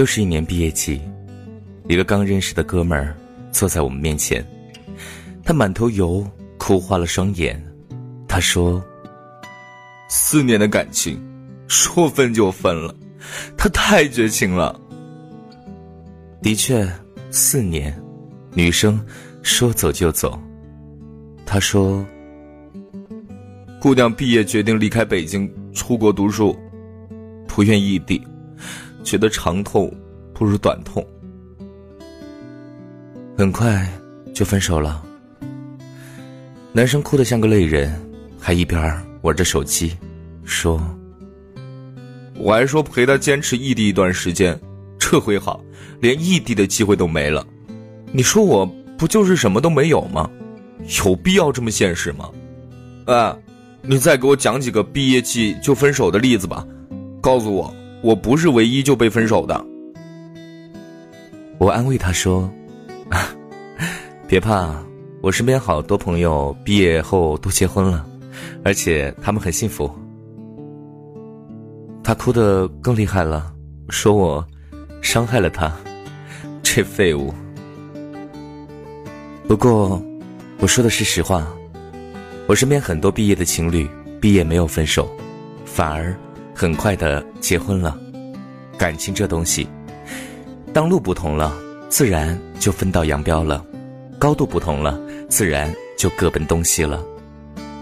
[0.00, 0.98] 又是一年毕业季，
[1.86, 3.14] 一个刚认识的哥们儿
[3.52, 4.42] 坐在我们面前，
[5.44, 6.26] 他满头油，
[6.56, 7.62] 哭花了双眼。
[8.26, 8.82] 他说
[10.08, 11.22] ：“四年的感情，
[11.68, 12.96] 说分就分了，
[13.58, 14.74] 他太绝情了。”
[16.40, 16.90] 的确，
[17.30, 17.94] 四年，
[18.54, 18.98] 女生
[19.42, 20.40] 说走就走。
[21.44, 22.02] 他说
[23.78, 26.58] ：“姑娘毕业决定离开北京，出国读书，
[27.46, 28.18] 不愿异地。”
[29.02, 29.92] 觉得长痛
[30.32, 31.04] 不如短痛，
[33.36, 33.88] 很快
[34.34, 35.04] 就分手了。
[36.72, 37.92] 男生哭得像个泪人，
[38.38, 38.80] 还一边
[39.22, 39.96] 玩着手机，
[40.44, 40.80] 说
[42.38, 44.58] ：“我还说陪他坚持异地一段时间，
[44.98, 45.60] 这回好，
[46.00, 47.44] 连异地的机会都没了。
[48.12, 48.64] 你说我
[48.96, 50.30] 不就是什么都没有吗？
[51.04, 52.30] 有必要这么现实吗？
[53.06, 53.36] 哎，
[53.82, 56.66] 你再给我讲几个毕业季就分手的例子吧，
[57.20, 59.64] 告诉我。”我不是唯一就被分手的。
[61.58, 62.50] 我安慰他说
[64.26, 64.74] ：“别怕，
[65.20, 68.06] 我身边好多朋友毕业后都结婚了，
[68.64, 69.90] 而且他们很幸福。”
[72.02, 73.52] 他哭得更厉害了，
[73.90, 74.44] 说我
[75.02, 75.70] 伤害了他，
[76.62, 77.32] 这废物。
[79.46, 80.02] 不过，
[80.58, 81.46] 我说的是实话，
[82.46, 83.86] 我身边很多毕业的情侣
[84.20, 85.06] 毕业没有分手，
[85.66, 86.16] 反而。
[86.60, 87.98] 很快的结婚了，
[88.76, 89.66] 感情这东西，
[90.74, 91.56] 当路不同了，
[91.88, 93.64] 自然就分道扬镳了；
[94.18, 97.02] 高度不同了，自然就各奔东西了。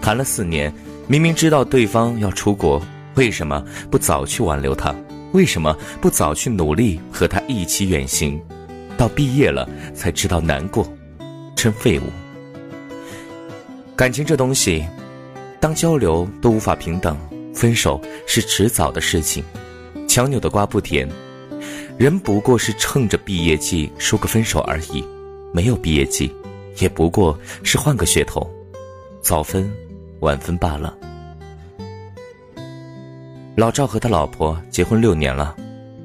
[0.01, 0.73] 谈了四年，
[1.09, 2.81] 明明知道对方要出国，
[3.15, 4.95] 为什么不早去挽留他？
[5.33, 8.41] 为什么不早去努力和他一起远行？
[8.97, 10.87] 到毕业了才知道难过，
[11.53, 12.03] 真废物。
[13.97, 14.85] 感情这东西，
[15.59, 17.17] 当交流都无法平等。
[17.59, 19.43] 分手是迟早的事情，
[20.07, 21.05] 强扭的瓜不甜。
[21.97, 25.03] 人不过是趁着毕业季说个分手而已，
[25.53, 26.33] 没有毕业季，
[26.77, 28.49] 也不过是换个噱头，
[29.19, 29.69] 早分
[30.21, 30.97] 晚分罢了。
[33.57, 35.53] 老赵和他老婆结婚六年了，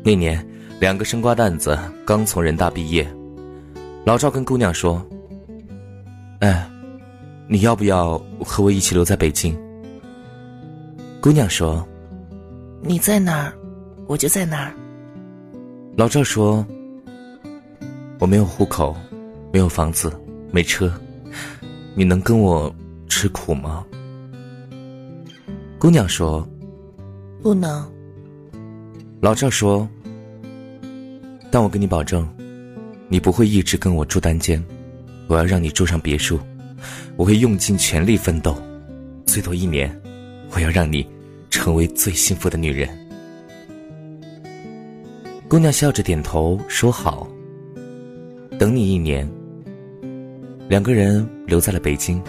[0.03, 0.45] 那年
[0.81, 3.09] 两个生瓜蛋子刚从人大毕业，
[4.05, 5.01] 老赵跟姑娘说
[6.43, 6.69] ：“哎，
[7.49, 9.57] 你要不要和我一起留在北京？”
[11.25, 11.83] 姑娘说
[12.85, 13.55] ：“你在哪儿，
[14.07, 14.75] 我就在哪儿。”
[15.97, 16.63] 老赵说
[18.21, 18.95] ：“我没有户口，
[19.51, 20.13] 没有房子，
[20.53, 20.93] 没车，
[21.95, 22.71] 你能跟我
[23.09, 23.87] 吃苦吗？”
[25.81, 26.47] 姑娘说
[27.43, 27.91] ：“不能。”
[29.23, 29.89] 老赵说
[31.51, 32.29] ：“但我跟你保证，
[33.09, 34.63] 你不会一直跟我住单间，
[35.27, 36.39] 我要让你住上别墅，
[37.17, 38.55] 我会用尽全力奋斗，
[39.25, 39.91] 最多一年，
[40.51, 41.03] 我要让你。”
[41.55, 42.89] 成为最幸福的女人。
[45.49, 47.29] 姑娘笑着点头说：“好。”
[48.59, 49.31] 等你一年。
[50.69, 52.21] 两个人留在了北京。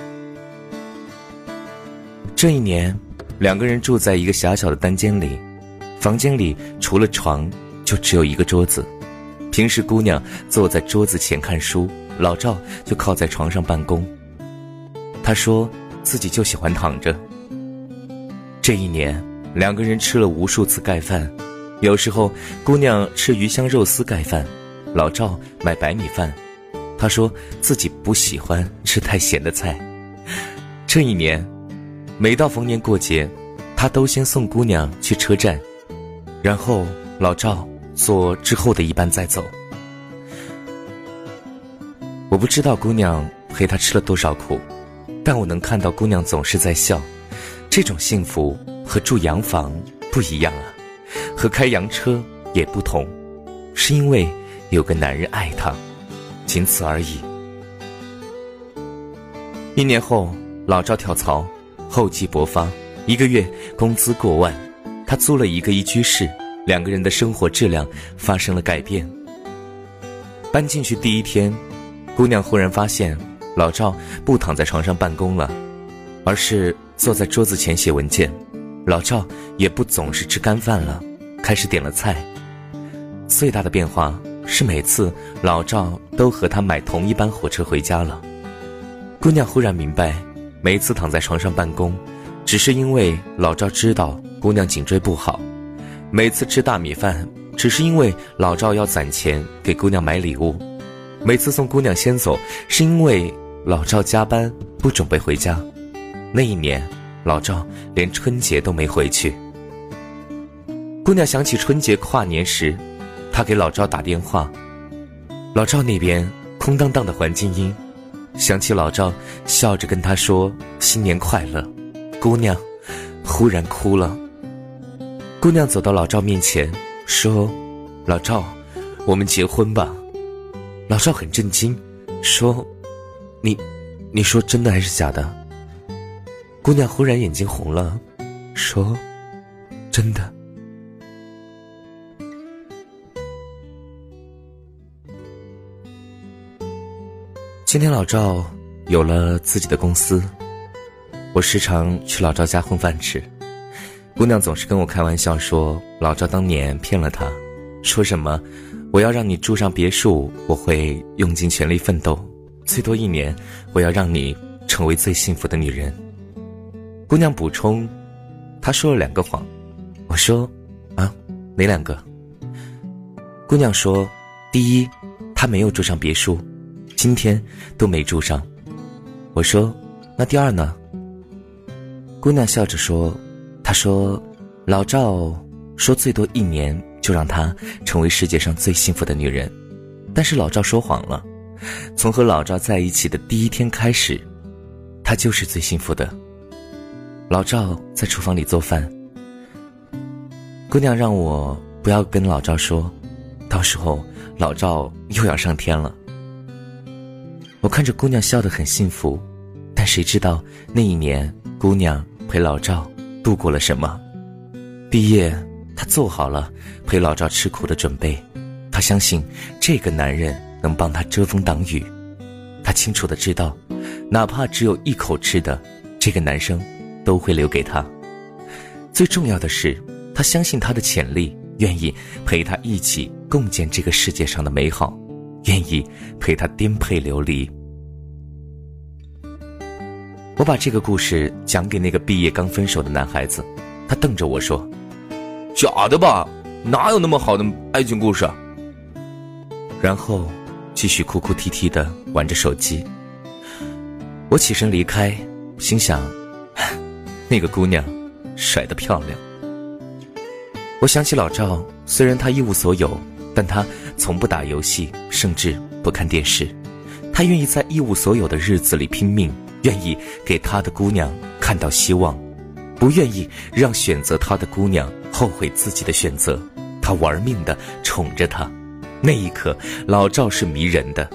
[2.35, 2.96] 这一年，
[3.40, 5.40] 两个人住在一个狭小的单间里，
[6.00, 7.50] 房间里除了床，
[7.84, 8.85] 就只有一个桌子。
[9.52, 14.06] 平时姑娘坐在桌子前看书，老赵就靠在床上办公。
[15.24, 15.68] 他说
[16.03, 17.19] 自己就喜欢躺着。
[18.66, 21.31] 这一年，两个人吃了无数次盖饭，
[21.81, 22.31] 有时候
[22.64, 24.44] 姑娘吃鱼香肉丝盖饭，
[24.92, 26.34] 老赵买白米饭。
[26.98, 27.31] 他说
[27.62, 29.80] 自己不喜欢吃太咸的菜。
[30.88, 31.48] 这一年，
[32.18, 33.30] 每到逢年过节，
[33.76, 35.59] 他都先送姑娘去车站，
[36.42, 36.88] 然后
[37.20, 39.44] 老赵坐之后的一班再走。
[42.30, 44.59] 我不知道姑娘陪他吃了多少苦，
[45.24, 47.00] 但我能看到姑娘总是在笑。
[47.75, 49.69] 这种幸福和住洋房
[50.09, 50.64] 不一样啊，
[51.35, 52.23] 和开洋车
[52.53, 53.05] 也不同，
[53.73, 54.26] 是因为
[54.70, 55.76] 有个男人爱她，
[56.46, 57.20] 仅此而已。
[59.76, 60.34] 一年后，
[60.66, 61.46] 老赵跳槽，
[61.90, 62.66] 厚积薄发，
[63.08, 63.46] 一个月
[63.78, 64.55] 工资过万，
[65.05, 66.29] 他租了一个一居室，
[66.66, 67.85] 两个人的生活质量
[68.16, 69.05] 发生了改变。
[70.49, 71.53] 搬进去第一天，
[72.16, 73.17] 姑娘忽然发现，
[73.58, 75.52] 老赵不躺在床上办公了，
[76.23, 76.73] 而是。
[76.97, 78.32] 坐在桌子前写文件，
[78.86, 79.26] 老赵
[79.58, 81.02] 也不总是吃干饭了，
[81.44, 82.16] 开始点了菜。
[83.28, 85.12] 最大的变化是每次
[85.42, 88.22] 老赵都和他买同一班火车回家了。
[89.20, 90.16] 姑娘忽然明白，
[90.62, 91.94] 每次躺在床上办公，
[92.46, 95.40] 只是因为老赵知道姑娘颈椎不好；
[96.12, 97.28] 每次吃大米饭，
[97.58, 100.56] 只是因为老赵要攒钱给姑娘买礼物；
[101.24, 102.38] 每次送姑娘先走，
[102.68, 103.34] 是因为
[103.66, 105.59] 老赵加班不准备回家。
[106.31, 106.85] 那一年，
[107.23, 109.33] 老赵连春节都没回去。
[111.03, 112.75] 姑娘想起春节跨年时，
[113.31, 114.51] 他给老赵打电话，
[115.53, 116.27] 老赵那边
[116.57, 117.73] 空荡荡的环境音，
[118.35, 119.13] 想起老赵
[119.45, 121.63] 笑着跟他说“新年快乐”，
[122.19, 122.57] 姑娘
[123.23, 124.17] 忽然哭了。
[125.39, 126.72] 姑娘走到老赵面前
[127.05, 127.49] 说
[128.05, 128.43] ：“老赵，
[129.05, 129.95] 我们结婚吧。”
[130.89, 131.79] 老赵很震惊，
[132.22, 132.66] 说
[133.41, 133.55] ：“你，
[134.11, 135.31] 你说真的还是假的？”
[136.66, 138.02] 姑娘忽然眼睛红了，
[138.56, 138.97] 说
[139.94, 140.34] ：“真的。”
[147.67, 148.44] 今天老赵
[148.88, 150.23] 有了自己的公司，
[151.35, 153.23] 我时常去老赵家混饭吃。
[154.16, 157.32] 姑娘总是跟我开玩笑说，老赵当年骗了她，
[157.84, 158.41] 说什么
[158.91, 162.20] 我要让你住上别墅，我会用尽全力奋斗，
[162.66, 163.35] 最多一年，
[163.72, 164.35] 我要让你
[164.68, 165.96] 成为最幸福的女人。
[167.07, 167.87] 姑娘补充，
[168.61, 169.46] 她说了两个谎。
[170.07, 170.49] 我说，
[170.96, 171.13] 啊，
[171.55, 171.97] 哪两个？
[173.47, 174.09] 姑娘说，
[174.52, 174.90] 第一，
[175.35, 176.40] 她没有住上别墅。
[176.96, 177.40] 今天
[177.78, 178.41] 都没住上，
[179.34, 179.75] 我说，
[180.17, 180.75] 那第二呢？
[182.19, 183.16] 姑娘笑着说
[183.63, 184.22] ：“她说，
[184.66, 185.31] 老赵
[185.75, 187.55] 说最多一年就让她
[187.85, 189.51] 成为世界上最幸福的女人，
[190.13, 191.23] 但是老赵说谎了。
[191.96, 194.19] 从和老赵在一起的第一天开始，
[195.03, 196.11] 她就是最幸福的。
[197.27, 198.87] 老赵在厨房里做饭，
[200.69, 202.89] 姑娘让我不要跟老赵说，
[203.49, 204.03] 到时候
[204.37, 205.93] 老赵又要上天了。”
[207.61, 209.19] 我看着姑娘笑得很幸福，
[209.73, 212.87] 但谁知道那一年姑娘陪老赵
[213.23, 213.99] 度过了什么？
[214.91, 215.35] 毕业，
[215.75, 216.51] 她做好了
[216.85, 218.23] 陪老赵吃苦的准备，
[218.72, 219.23] 她相信
[219.59, 221.83] 这个男人能帮她遮风挡雨，
[222.63, 223.57] 她清楚的知道，
[224.11, 225.59] 哪怕只有一口吃的，
[225.99, 226.61] 这个男生
[227.05, 227.85] 都会留给他。
[228.91, 229.81] 最重要的是，
[230.13, 231.93] 他相信他的潜力，愿意
[232.25, 234.97] 陪他一起共建这个世界上的美好。
[235.46, 235.85] 愿意
[236.19, 237.47] 陪他颠沛流离。
[240.37, 243.46] 我把这个故事讲给那个毕业刚分手的男孩子，
[243.87, 244.67] 他瞪着我说
[245.55, 246.28] ：“假的吧？
[246.63, 248.28] 哪有那么好的爱情故事？”
[249.79, 250.28] 然后
[250.73, 252.84] 继续哭哭啼啼的玩着手机。
[254.31, 255.16] 我起身离开，
[255.59, 256.01] 心想：
[257.27, 257.83] 那个姑娘
[258.36, 259.17] 甩得漂亮。
[260.81, 263.00] 我想起老赵，虽然他一无所有。
[263.38, 263.65] 但他
[263.98, 266.48] 从不打游戏，甚至不看电视。
[267.12, 269.29] 他愿意在一无所有的日子里拼命，
[269.63, 272.17] 愿意给他的姑娘看到希望，
[272.79, 276.41] 不愿意让选择他的姑娘后悔自己的选择。
[276.81, 278.50] 他玩命的宠着她。
[279.01, 281.10] 那一刻，老赵是迷人的。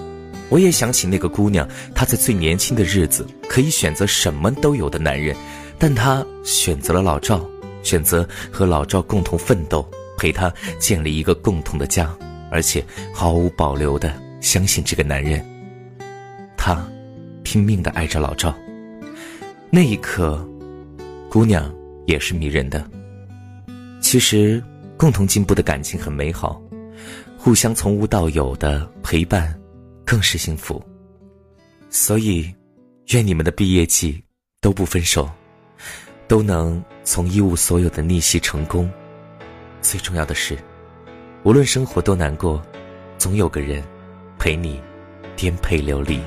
[0.49, 5.35] 我也想起那个姑娘，她在最年轻的日子可以选择什么都有的男人，
[5.81, 7.43] 但她选择了老赵，
[7.81, 9.83] 选择和老赵共同奋斗。
[10.17, 12.15] 陪他建立一个共同的家，
[12.51, 15.43] 而且毫无保留的相信这个男人。
[16.55, 16.87] 他
[17.41, 18.55] 拼命的爱着老赵。
[19.71, 20.47] 那一刻，
[21.27, 21.73] 姑娘
[22.05, 22.87] 也是迷人的。
[23.99, 24.63] 其实，
[24.95, 26.61] 共同进步的感情很美好，
[27.35, 29.59] 互相从无到有的陪伴
[30.05, 30.79] 更是幸福。
[31.89, 32.47] 所以，
[33.07, 34.23] 愿你们的毕业季
[34.59, 35.27] 都不分手，
[36.31, 38.89] 都能从一无所有的逆袭成功。
[39.81, 40.57] 最重要的是
[41.43, 42.61] 无论生活多难过
[43.17, 43.83] 总有个人
[44.39, 44.81] 陪你
[45.35, 46.21] 颠沛流离。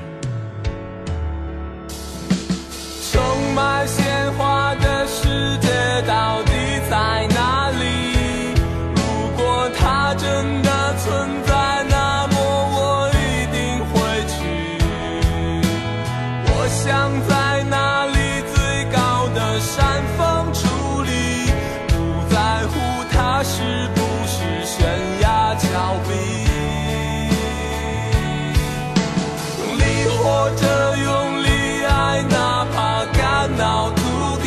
[3.11, 5.69] 充满鲜花的世界
[6.07, 6.34] 到
[19.59, 21.51] 山峰矗立，
[21.87, 21.93] 不
[22.33, 22.35] 在
[22.67, 22.73] 乎
[23.11, 24.85] 它是不是悬
[25.21, 26.09] 崖峭壁。
[29.59, 29.81] 用力
[30.17, 30.63] 活着，
[30.97, 31.47] 用力
[31.85, 34.01] 爱，哪怕肝脑涂
[34.43, 34.45] 地，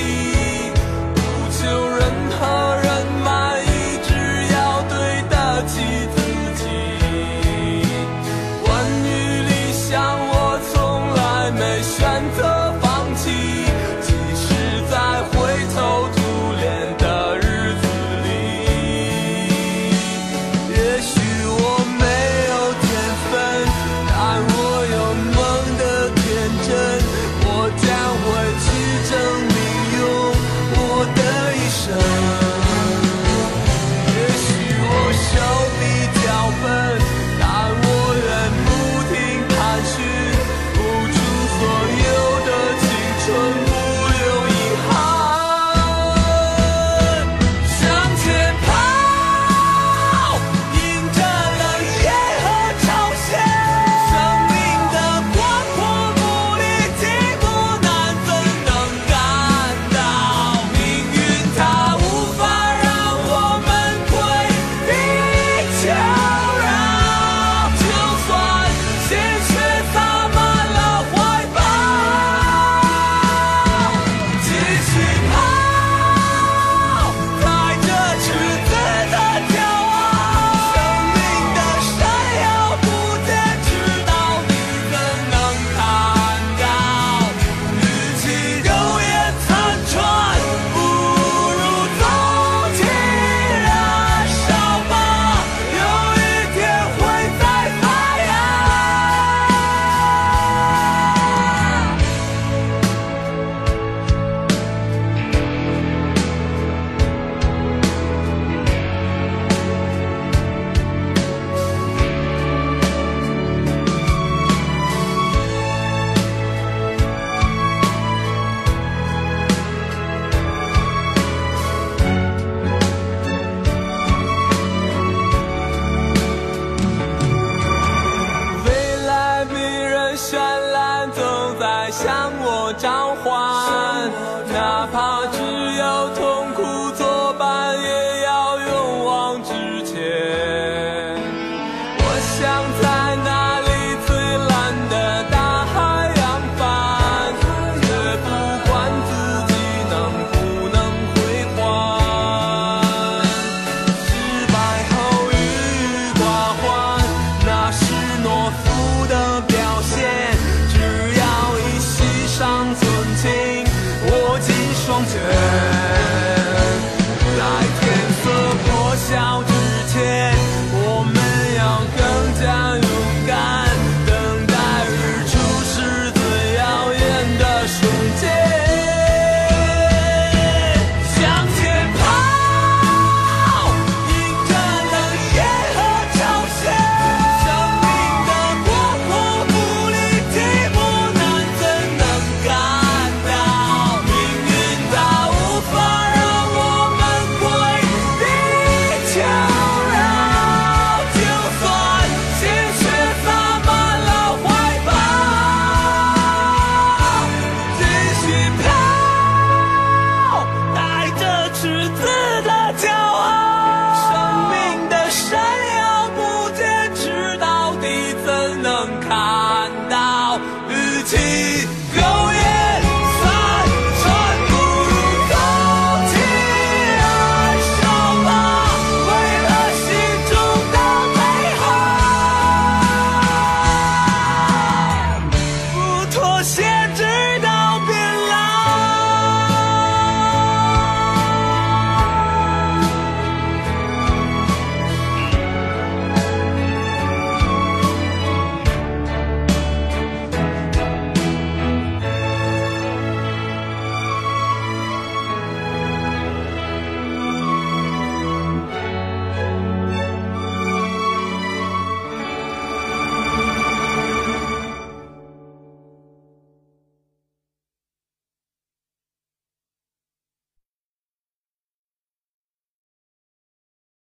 [1.15, 1.19] 不
[1.53, 2.01] 求任
[2.39, 2.41] 何
[2.83, 2.87] 人
[3.25, 3.27] 满
[3.65, 3.69] 意，
[4.07, 4.09] 只
[4.53, 4.93] 要对
[5.31, 5.35] 得
[5.67, 5.75] 起
[6.15, 6.17] 自
[6.57, 6.63] 己。
[8.63, 8.69] 关
[9.05, 9.07] 于
[9.43, 9.97] 理想，
[10.29, 10.75] 我从
[11.15, 11.97] 来没选
[12.37, 12.48] 择。